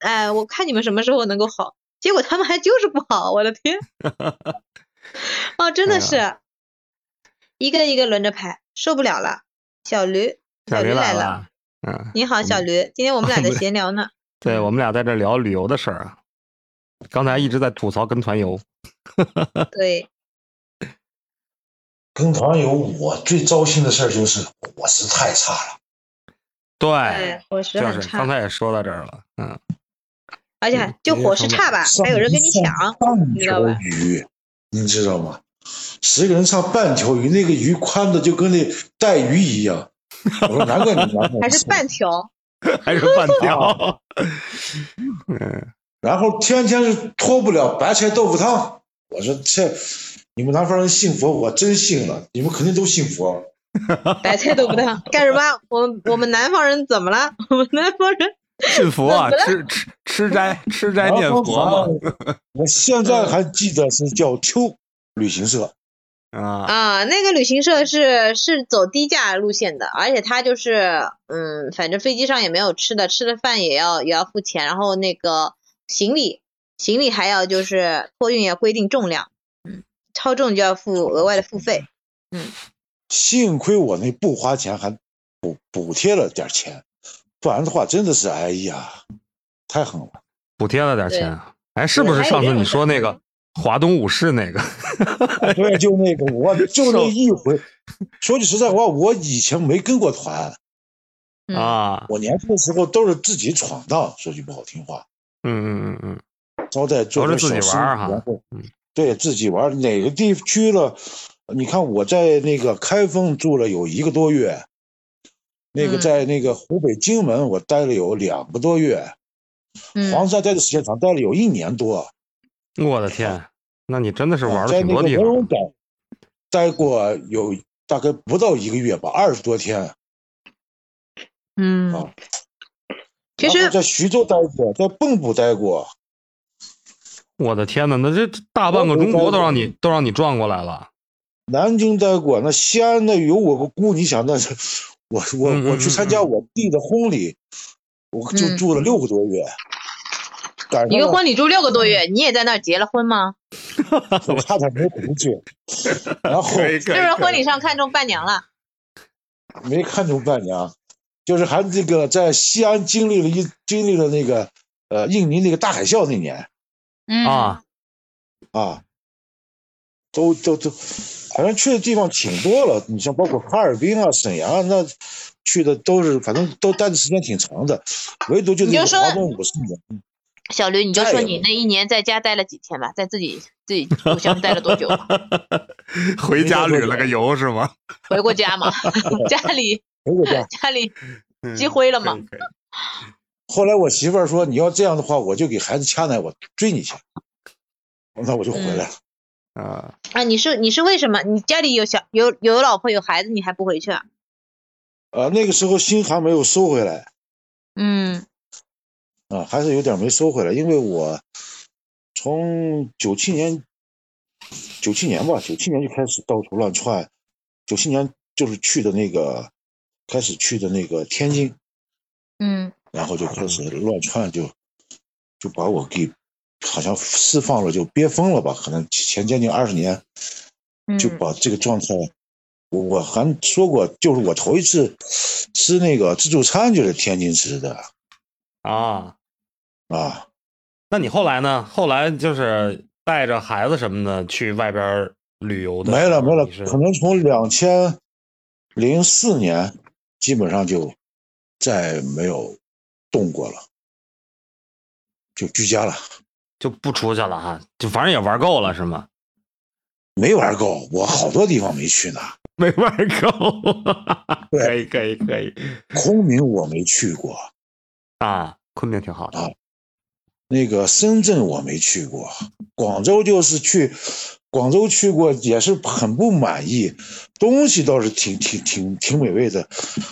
[0.00, 3.78] 哎，我看你们什么时候能够好，结果他们还就是不好，我的天！
[5.56, 6.36] 哦，真的是，
[7.56, 9.40] 一个一个轮着排，受不了了。
[9.84, 11.46] 小驴，小驴驴来了，
[11.86, 14.08] 嗯，你好，小驴，今天我们俩 在闲聊呢。
[14.40, 16.18] 对，我们俩在这聊旅游的事儿啊。
[17.10, 18.58] 刚才一直在吐槽跟团游，
[19.70, 20.08] 对，
[22.12, 25.78] 跟团游，我最糟心的事儿就是伙食太差了。
[26.78, 29.58] 对哎，，伙食很就是刚，才也说到这儿了，嗯，
[30.58, 32.64] 而且就伙食差吧，还有人跟你抢，
[33.34, 34.26] 你知道吧鱼，
[34.70, 35.40] 你知道吗？
[36.02, 38.66] 十个人上半条鱼，那个鱼宽的就跟那
[38.98, 39.90] 带鱼一样。
[40.42, 42.30] 我说难怪你男朋友还是半条。
[42.82, 44.00] 还是半条，
[45.28, 45.66] 嗯，
[46.00, 48.80] 然后天天是脱不了白菜豆腐汤。
[49.10, 49.70] 我说这
[50.34, 53.44] 你们南方人信佛，我真信了，你们肯定都信佛。
[54.24, 55.40] 白菜豆腐汤干什么？
[55.68, 57.34] 我们我们南方人怎么了？
[57.50, 58.34] 我们南方人
[58.66, 61.86] 信佛啊，吃吃吃斋吃斋念佛嘛，
[62.54, 64.76] 我现在还记得是叫秋
[65.14, 65.74] 旅行社，
[66.30, 75.54] 啊，啊，那个旅行社是是走低价路线的，而且它就是嗯，反正飞机上也没有吃的，吃的饭也要也要付钱，然后那个
[75.86, 76.40] 行李
[76.78, 79.30] 行李还要就是托运要规定重量，
[79.64, 81.86] 嗯，超重就要付额外的付费。
[82.30, 82.52] 嗯
[83.08, 84.98] 幸亏我那不花钱还
[85.40, 86.82] 补补贴了点钱，
[87.40, 88.90] 不然的话真的是哎呀，
[89.68, 90.08] 太狠了。
[90.58, 91.54] 补贴了点钱啊。
[91.74, 93.20] 哎，是不是上次你说那个
[93.62, 94.60] 华东武士那个？
[95.54, 97.60] 对，就那个，我 就那一回。
[98.20, 100.54] 说句实在话，我以前没跟过团，
[101.46, 104.14] 嗯、啊，我年轻的时候都是自己闯荡。
[104.18, 105.06] 说句不好听话，
[105.42, 110.96] 嗯嗯嗯嗯招待做都是自己玩儿哈然后嗯对自己玩儿，哪个地区了？
[111.54, 114.64] 你看我在那个开封住了有一个多月，
[115.72, 119.12] 那个嗯在那个湖北荆门我待了有两个多月，
[119.94, 122.10] 嗯黄山待的时间长，待了有一年多。
[122.76, 123.44] 嗯，我的天，
[123.86, 125.24] 那你真的是玩了挺多地方。
[126.50, 129.94] 待过有大概不到一个月吧，二十多天。
[131.56, 132.12] 嗯啊，
[133.36, 135.88] 其实在徐州待过，在蚌埠待过，
[137.38, 140.90] 我的天呐，那这大半个中国都让你都让你转过来了。
[141.46, 144.54] 南京待过，那西安那有我个姑，你想那是
[145.08, 147.36] 我我我去参加我弟的婚礼，
[148.10, 149.44] 我就嗯住了六个多月，
[150.90, 153.34] 一个婚礼住六个多月，你也在那儿结了婚吗？
[154.28, 155.42] 我差点没回去，
[156.22, 158.44] 然后就是婚礼上看中伴娘了。
[159.64, 160.74] 没看中伴娘，
[161.24, 164.50] 就是还这个在西安经历了一经历了那个
[164.88, 166.48] 呃印尼那个大海啸那年。
[167.06, 167.24] 嗯。
[167.24, 167.62] 啊，
[168.52, 168.82] 啊，
[170.12, 172.84] 都都都，反正去的地方挺多了。
[172.88, 174.84] 你像包括哈尔滨啊、沈阳啊，那
[175.44, 177.82] 去的都是，反正都待的时间挺长的。
[178.28, 179.78] 唯独就那个华东五十年，
[180.50, 184.88] 小驴，你就说你那一年在家待了几天吧，在自己自己 故乡待了多久？
[186.18, 187.72] 回家旅了个游是吗？
[188.08, 188.70] 回过家吗？
[189.28, 190.42] 家里回过家。
[190.44, 190.92] 家里
[191.42, 192.16] 嗯积灰了吗
[193.48, 196.94] 后来我媳妇儿说：“你要这样的话，我就给孩子掐奶，我追你去。”
[198.14, 198.90] 那我就回来了。
[199.54, 200.22] 啊，啊？
[200.24, 201.22] 你是你是为什么？
[201.22, 204.04] 你家里有小有有老婆有孩子，你还不回去啊？
[205.10, 207.06] 啊，那个时候心还没有收回来
[207.76, 208.26] 嗯
[209.28, 211.20] 啊，还是有点没收回来，因为我
[212.14, 213.64] 从九七年、
[214.80, 217.10] 九七年吧，九七年就开始到处乱窜，
[217.66, 219.50] 九七年就是去的那个，
[220.06, 221.54] 开始去的那个天津，
[222.38, 224.50] 嗯然后就开始乱窜，就
[225.40, 226.10] 就把我给
[226.64, 228.54] 好像释放了，就憋疯了吧？
[228.54, 230.02] 可能前将近二十年，
[230.86, 231.86] 嗯，就把这个状态，
[232.70, 234.96] 我我还说过，就是我头一次
[235.52, 237.84] 吃那个自助餐就是天津吃的
[238.62, 239.15] 啊，
[239.88, 240.28] 啊，
[240.90, 241.62] 那你后来呢？
[241.62, 245.92] 后来就是带着孩子什么的去外边旅游的？
[245.92, 247.96] 没了没了，可能从两千
[248.74, 249.72] 零四年
[250.18, 250.92] 基本上就
[251.58, 252.56] 再没有
[253.10, 253.54] 动过了，
[255.34, 255.94] 就居家了，
[256.58, 259.08] 就不出去了哈，就反正也玩够了是吗？
[260.14, 262.20] 没玩够，我好多地方没去呢，
[262.56, 263.30] 没玩够，
[264.50, 265.54] 对可以可以可以
[265.94, 267.36] 昆明我没去过，
[268.18, 269.38] 啊，昆明挺好的。
[269.38, 269.48] 啊
[270.48, 272.30] 那个深圳我没去过，
[272.74, 273.92] 广州就是去，
[274.50, 276.94] 广州去过也是很不满意，
[277.38, 279.68] 东西倒是挺挺挺挺美味的，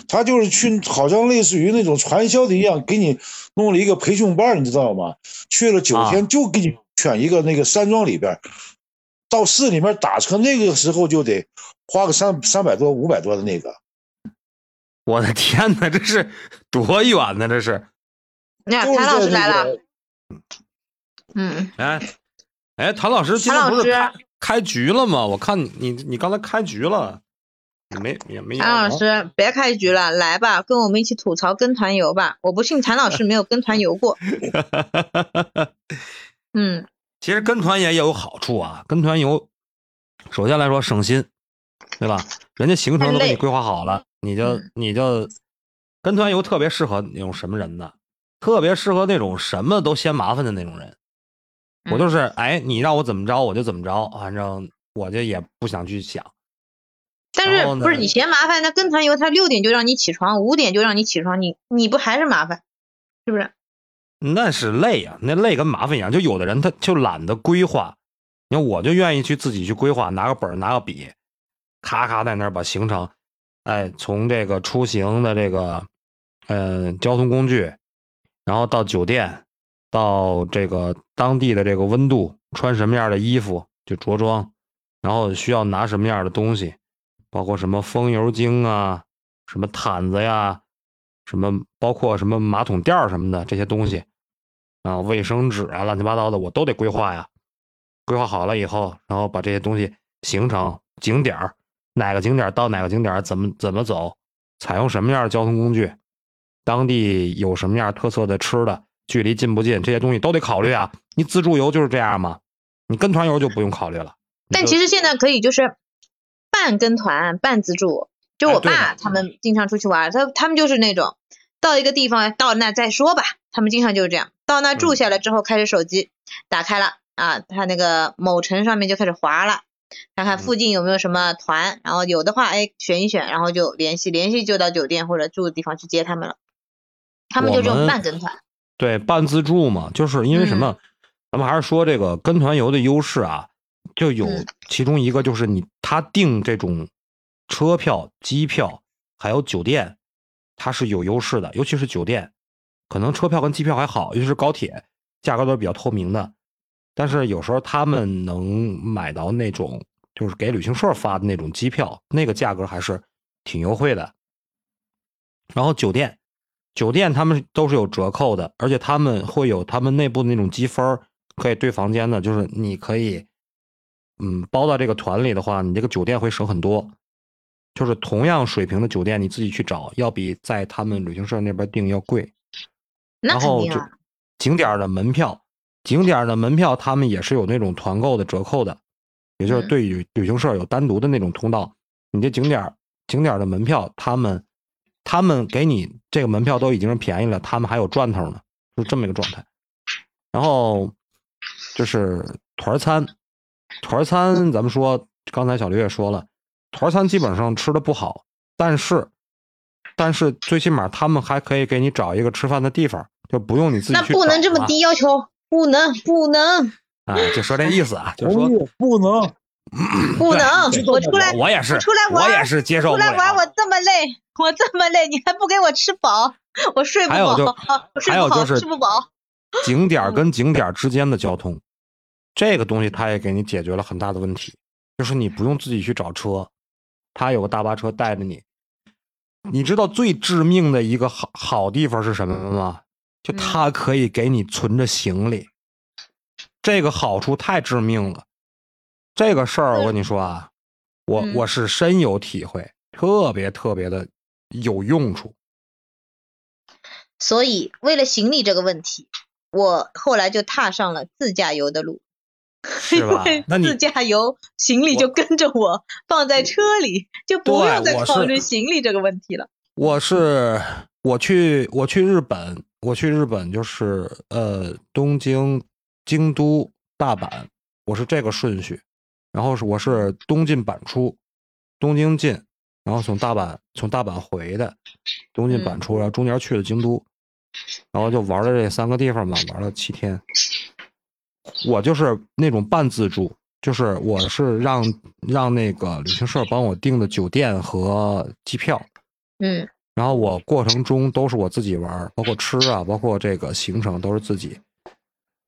[0.07, 3.17] 他就是去好像类似于那种传销的一样，给你
[3.53, 5.15] 弄了一个培训班，你知道吗？
[5.49, 8.41] 去了九天就给你选一个那个山庄里边儿，
[9.29, 11.47] 到市里面打车，那个时候就得
[11.87, 13.73] 花个三三百多五百多的那个，
[15.05, 16.29] 我的天哪，这是
[16.69, 17.47] 多远呢？
[17.47, 17.87] 这是，
[18.65, 19.79] 就是那谭老师来了，个
[21.33, 21.99] 嗯，哎，
[22.75, 25.25] 哎，谭老师今天不是开开局了吗？
[25.25, 27.21] 我看你你你刚才开局了，
[27.89, 32.37] 你没也没谭老师别开局了，来吧，跟我们一起吐槽跟团游吧。
[32.41, 34.17] 我不信谭老师没有跟团游过。
[36.53, 36.85] 嗯，
[37.19, 39.49] 其实跟团也有好处啊，跟团游，
[40.31, 41.25] 首先来说省心，
[41.99, 42.23] 对吧？
[42.55, 45.27] 人家行程都给你规划好了，你就嗯你就
[46.01, 47.91] 跟团游特别适合那种什么人呢？
[48.45, 50.95] 特别适合那种什么都嫌麻烦的那种人。
[51.89, 56.23] 我嗯就是哎，你让我怎么着我就怎么着，反正我就也不想去想。
[57.33, 58.61] 但是不是你嫌麻烦？
[58.61, 62.61] 那跟团游他六点就让你起床，五点就让你起床，你你不还是麻烦？
[63.25, 63.51] 是不是？
[64.19, 66.11] 那是累啊，那累跟麻烦一样。
[66.11, 67.95] 就有的人他就懒得规划，
[68.49, 71.09] 你看我就愿意去自己去规划，拿个本儿拿个笔，
[71.81, 73.09] 咔咔在那儿把行程，
[73.63, 75.83] 哎，从这个出行的这个，
[76.45, 77.73] 呃，交通工具，
[78.45, 79.45] 然后到酒店，
[79.91, 84.53] 到这个当地的这个温度，穿什么样的衣服就着装，
[85.01, 86.75] 然后需要拿什么样的东西，
[87.29, 89.03] 包括什么风油精啊，
[89.47, 90.61] 什么毯子呀，
[91.25, 94.03] 什么包括什么马桶垫儿什么的这些东西，
[94.83, 97.27] 啊，卫生纸啊，乱七八糟的我都得规划呀。
[98.05, 101.55] 规划好了以后，然后把这些东西行程、景点儿，
[101.93, 104.15] 哪个景点到哪个景点怎么怎么走，
[104.59, 105.91] 采用什么样的交通工具，
[106.65, 110.91] 当地有什么样特色的吃的，距离近不近，这些东西都得考虑啊。
[111.15, 112.39] 你自助游就是这样嘛，
[112.87, 114.15] 你跟团游就不用考虑了。
[114.49, 115.77] 但其实实现在可以就是
[116.51, 118.09] 半跟团半自助。
[118.37, 121.15] 就我爸他们经常出去玩，他他们就是那种
[121.61, 126.09] 到一个地方到那再说吧，他们经常就是这样，到那住嗯下来之后开始手机
[126.49, 129.61] 打开了啊，他那个某城上面就开始划了。
[130.15, 136.35] 看看嗯附近有没有什么团，然后有的话，哎，选一选，然后就联系，联系就到酒店或者住的地方去接他们了。
[137.29, 138.31] 他们就这种半跟团，
[138.77, 140.77] 对半自助嘛，就是因为什么？
[141.31, 143.49] 咱们还是说这个跟团游的优势啊，
[143.95, 146.87] 就有嗯其中一个就是你他订这种
[147.47, 148.81] 车票、机票
[149.17, 149.97] 还有酒店，
[150.55, 152.31] 它是有优势的，尤其是酒店，
[152.87, 154.85] 可能车票跟机票还好，尤其是高铁，
[155.21, 156.33] 价格都是比较透明的。
[156.93, 159.83] 但是有时候他们能买到那种
[160.13, 163.03] 就是给旅行社发的那种机票，那个价格还是
[163.43, 164.13] 挺优惠的。
[165.53, 166.17] 然后酒店，
[166.75, 171.01] 酒店他们都是有折扣的，而且他们会有他们内部的那种积分儿
[171.37, 173.25] 可以兑房间的，就是你可以，
[174.19, 176.87] 嗯，包到这个团里的话，你这个酒店会省很多。
[177.73, 182.31] 就是同样水平的酒店，你自己去找，要比在他们旅行社那边订要贵。
[183.19, 183.81] 那然后就。
[184.37, 185.41] 景点的门票，
[185.83, 188.77] 景点的门票他们也是有那种团购的折扣的，
[189.37, 191.73] 也就是嗯对于旅行社有单独的那种通道。
[192.11, 192.73] 你这景点
[193.07, 194.43] 景点的门票，他们
[195.05, 198.41] 他们给你这个门票都已经是便宜了，他们还有赚头呢，
[198.75, 199.45] 就是这么一个状态。
[200.33, 200.91] 然后
[201.75, 202.21] 就是
[202.57, 203.05] 团餐，
[203.81, 206.25] 团餐咱们说，刚才小刘也说了，
[206.71, 208.25] 团餐基本上吃的不好，
[208.57, 209.07] 但是
[209.95, 216.67] 但是最起码他们还可以给你找一个吃饭的地方，就不用你自己去那不能这么低要求，不能不能。
[217.05, 219.31] 啊，就说这意思啊，就是说不能，
[220.17, 226.35] 不能，我出来我也是我出来玩我也是接受不出来玩，我这么累，我这么累，你还不给我吃饱，
[226.75, 227.55] 我睡不还有就饱，
[227.93, 229.09] 我睡不好，还有就是吃不饱。
[229.65, 231.59] 景点跟景点之间的交通，
[232.33, 234.53] 这个东西它也给你解决了很大的问题。
[234.97, 236.49] 就是你不用自己去找车，
[237.13, 238.43] 他有个大巴车带着你。
[239.51, 242.81] 你知道最致命的一个好好地方是什么吗？
[243.21, 245.49] 就他可以给你存着行李，
[246.61, 248.23] 这个好处太致命了。
[249.15, 250.49] 这个事儿我跟你说啊，
[251.05, 254.07] 我嗯我是深有体会，特别特别的
[254.49, 255.33] 有用处。
[257.17, 259.07] 所以为了行李这个问题，
[259.51, 262.01] 我后来就踏上了自驾游的路。
[262.67, 269.49] 是吧因为那你自驾游行李就跟着我放在车里，就不对用再考虑行李这个问题了。
[269.75, 270.59] 我是
[271.03, 275.63] 我去我去日本，我去日本就是呃东京、
[276.05, 277.45] 京都、大阪，
[277.85, 278.81] 我是这个顺序。
[279.35, 281.13] 然后是我是东进阪出，
[281.77, 282.31] 东京进，
[282.85, 284.73] 然后从大阪从大阪回的，
[285.33, 287.03] 东进阪出，然后中间去了京都，
[287.91, 290.17] 然后就玩了这三个地方嘛，玩了七天。
[291.67, 293.29] 我就是那种半自助，
[293.59, 294.81] 就是我是让
[295.27, 298.81] 让那个旅行社帮我订的酒店和机票，
[299.39, 304.57] 嗯然后我过程中都是我自己玩，包括吃啊，包括这个行程都是自己。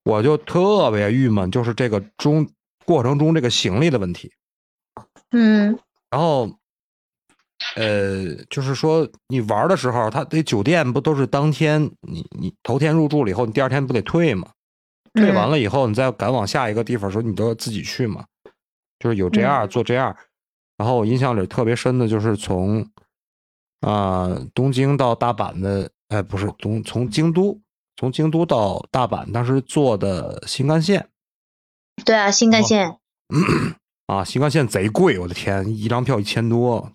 [0.04, 2.46] 我就特别郁闷，就是这个中
[2.88, 4.32] 过程中这个行李的问题。
[5.32, 5.78] 嗯
[6.10, 6.50] 然后，
[7.76, 14.50] 呃，就是说你玩的时候，他这酒店不都是当天你你头天入住了以后，你第二天不得退吗？
[15.14, 18.26] 退完了以后，你再赶往下一个地方的时候，你都要自己去嘛。
[19.00, 20.16] 就是有 JR 坐 JR，、
[20.78, 22.90] 然后我印象里特别深的就是从
[23.82, 27.60] 啊、东京到大阪的，哎，不是东从京都，
[27.98, 31.08] 从京都到大阪，当时坐的新干线
[32.06, 32.96] 对啊，新干线
[34.08, 36.92] 啊，新干线贼贵，我的天，一张票一千多。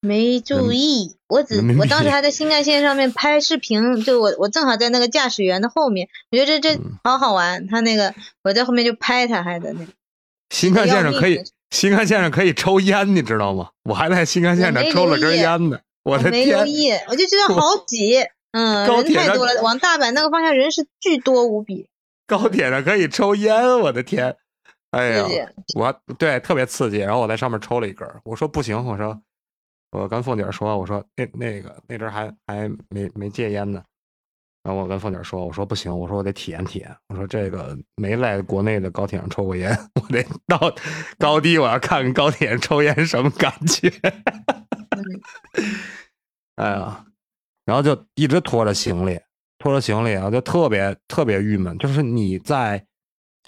[0.00, 7.66] 没注意，我只我当时还在新干线上面拍视频，就我我正好在那个驾驶员的后面，我觉得这这嗯好好玩。
[7.68, 9.86] 他那个我在后面就拍他，还在那
[10.50, 13.70] 新干线上可以新干线上可以抽烟，你知道吗？
[13.84, 15.78] 我还在新干线上抽了根烟呢。
[16.02, 18.18] 我的没留，意，我就觉得好挤，
[18.50, 21.86] 嗯，人太多了，往大阪那个方向人是巨多无比，
[22.26, 24.34] 高铁上可以抽烟，我的天！
[24.90, 25.26] 哎呀，
[25.74, 26.98] 我对特别刺激。
[26.98, 29.20] 然后我在上面抽了一根儿，我说不行，我说
[29.90, 33.82] 我跟凤姐说，我说那那个那阵儿还还没没戒烟呢。
[34.62, 40.72] 然后我跟凤姐说，我说不行，我说我得体验体验，我说这个没在国内的高铁上抽过烟， 我得到
[41.18, 43.92] 高低我要看看高铁上抽烟什么感觉。
[46.56, 47.04] 哎呀，
[47.64, 49.18] 然后就一直拖着行李，
[49.62, 51.78] 拖着行李啊，就特别特别郁闷。
[51.78, 52.84] 就是你在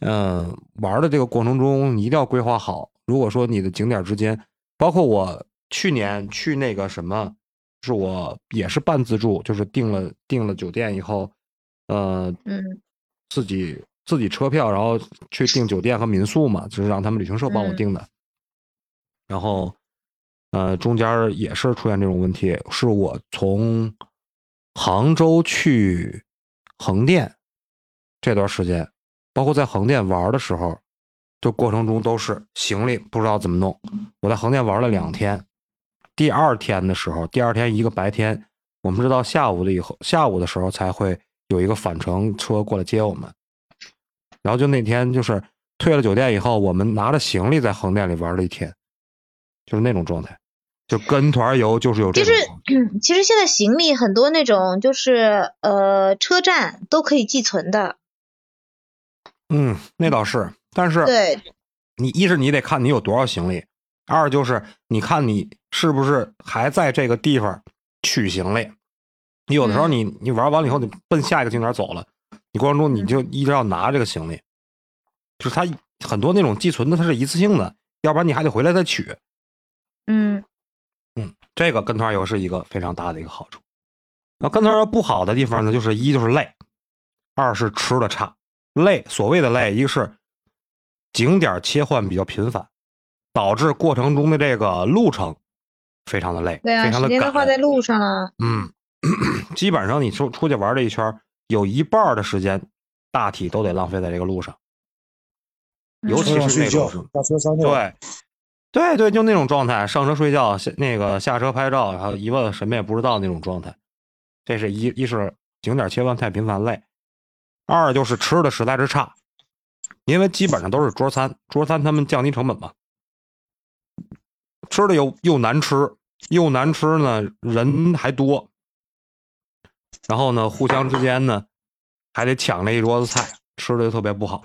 [0.01, 2.89] 嗯玩的这个过程中，你一定要规划好。
[3.05, 4.41] 如果说你的景点之间，
[4.79, 7.35] 包括我去年去那个什么，
[7.83, 11.29] 是我也是半自助，就是订了订了酒店以后，
[11.89, 12.62] 呃，嗯
[13.29, 14.97] 自己自己车票，然后
[15.33, 18.07] 去订酒店和民宿嘛，就是让他们旅行社帮我嗯订的。
[19.27, 19.75] 然后，
[20.53, 23.93] 呃，中间也是出现这种问题，是我从
[24.75, 26.25] 杭州去
[26.79, 27.33] 横店
[28.20, 28.89] 这段时间，
[29.33, 30.79] 包括在横店玩的时候，
[31.41, 33.79] 就过程中都是行李不知道怎么弄。
[34.20, 35.43] 我在横店玩了两天，
[36.16, 38.47] 第二天的时候，第二天一个白天，
[38.83, 41.18] 我们是到下午的以后，下午的时候才会
[41.49, 43.33] 有一个返程车过来接我们。
[44.43, 45.43] 然后就那天就是
[45.79, 48.75] 退了酒店以后，我们拿着行李在横店里玩了一天，
[49.66, 50.39] 就是那种状态，
[50.87, 52.85] 就跟团游就是有这其实种就是。
[52.85, 57.97] 嗯其实现在行李很多那种就是呃车站都可以寄存的，
[59.49, 61.41] 嗯，那倒是，但是对，
[61.97, 63.64] 你一是你得看你有多少行李，
[64.07, 67.62] 二就是你看你是不是还在这个地方
[68.03, 68.70] 取行李。
[69.47, 72.07] 你有的时候嗯你你玩完了以后，你奔下一个景点走了，
[72.53, 74.41] 你过程中你就一直要拿这个行李，
[75.39, 75.66] 就是它
[76.07, 79.16] 很多那种寄存的，它是一次性的，要不然你还得回来再取。
[80.07, 80.45] 嗯嗯，
[81.55, 83.61] 这个跟团游是一个非常大的一个好处。
[84.38, 86.55] 那跟团游不好的地方呢，就是一就是累，
[87.34, 88.34] 二是吃的差。
[88.74, 90.12] 累，所谓的累，一个是
[91.12, 92.68] 景点切换比较频繁，
[93.32, 95.36] 导致过程中的这个路程
[96.07, 97.57] 非常的累，对啊，非常的时间都花在。
[97.57, 98.68] 路上了，嗯，
[99.55, 102.61] 基本上你出出去玩这一圈，有一半的时间
[103.12, 104.57] 大体都得浪费在这个路上，
[106.09, 107.94] 尤其上睡觉是那种对，
[108.75, 113.72] 对对，就那种状态，上车睡觉，下那个下车拍照，然后一问什么也不知道那种状态。
[114.45, 116.83] 这是一一是景点切换太频繁累，
[117.66, 119.14] 二就是吃的实在是差，
[120.07, 122.72] 因为基本上都是桌餐，桌餐他们降低成本嘛，
[124.68, 125.95] 吃的又又难吃，
[126.31, 128.51] 又难吃呢，人还多，
[130.09, 131.47] 然后呢，互相之间呢
[132.12, 134.43] 还得抢那一桌子菜，吃的就特别不好。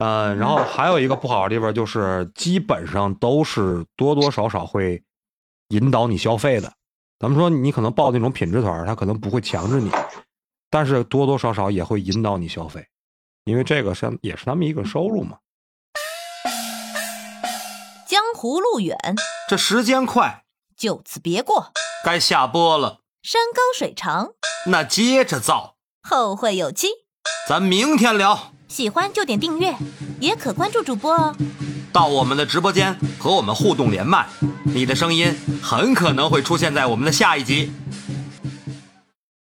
[0.00, 5.02] 呃，然后还有一个不好的地方就是，基本上都是多多少少会
[5.68, 6.72] 引导你消费的。
[7.18, 9.90] 咱们说你可能报那种品质团，他可能不会强制你，
[10.70, 12.86] 但是多多少少也会引导你消费，
[13.44, 15.36] 因为这个是也是他们一个收入嘛。
[18.06, 18.96] 江湖路远，
[19.50, 20.44] 这时间快，
[20.74, 21.72] 就此别过。
[22.02, 24.32] 该下播了，山高水长，
[24.64, 26.88] 那接着造，后会有期。
[27.46, 28.54] 咱明天聊。
[28.70, 29.74] 喜欢就点订阅，
[30.20, 31.34] 也可关注主播哦。
[31.92, 34.24] 到我们的直播间和我们互动连麦，
[34.62, 37.72] 你的声音很可能会出现在我们的下一集。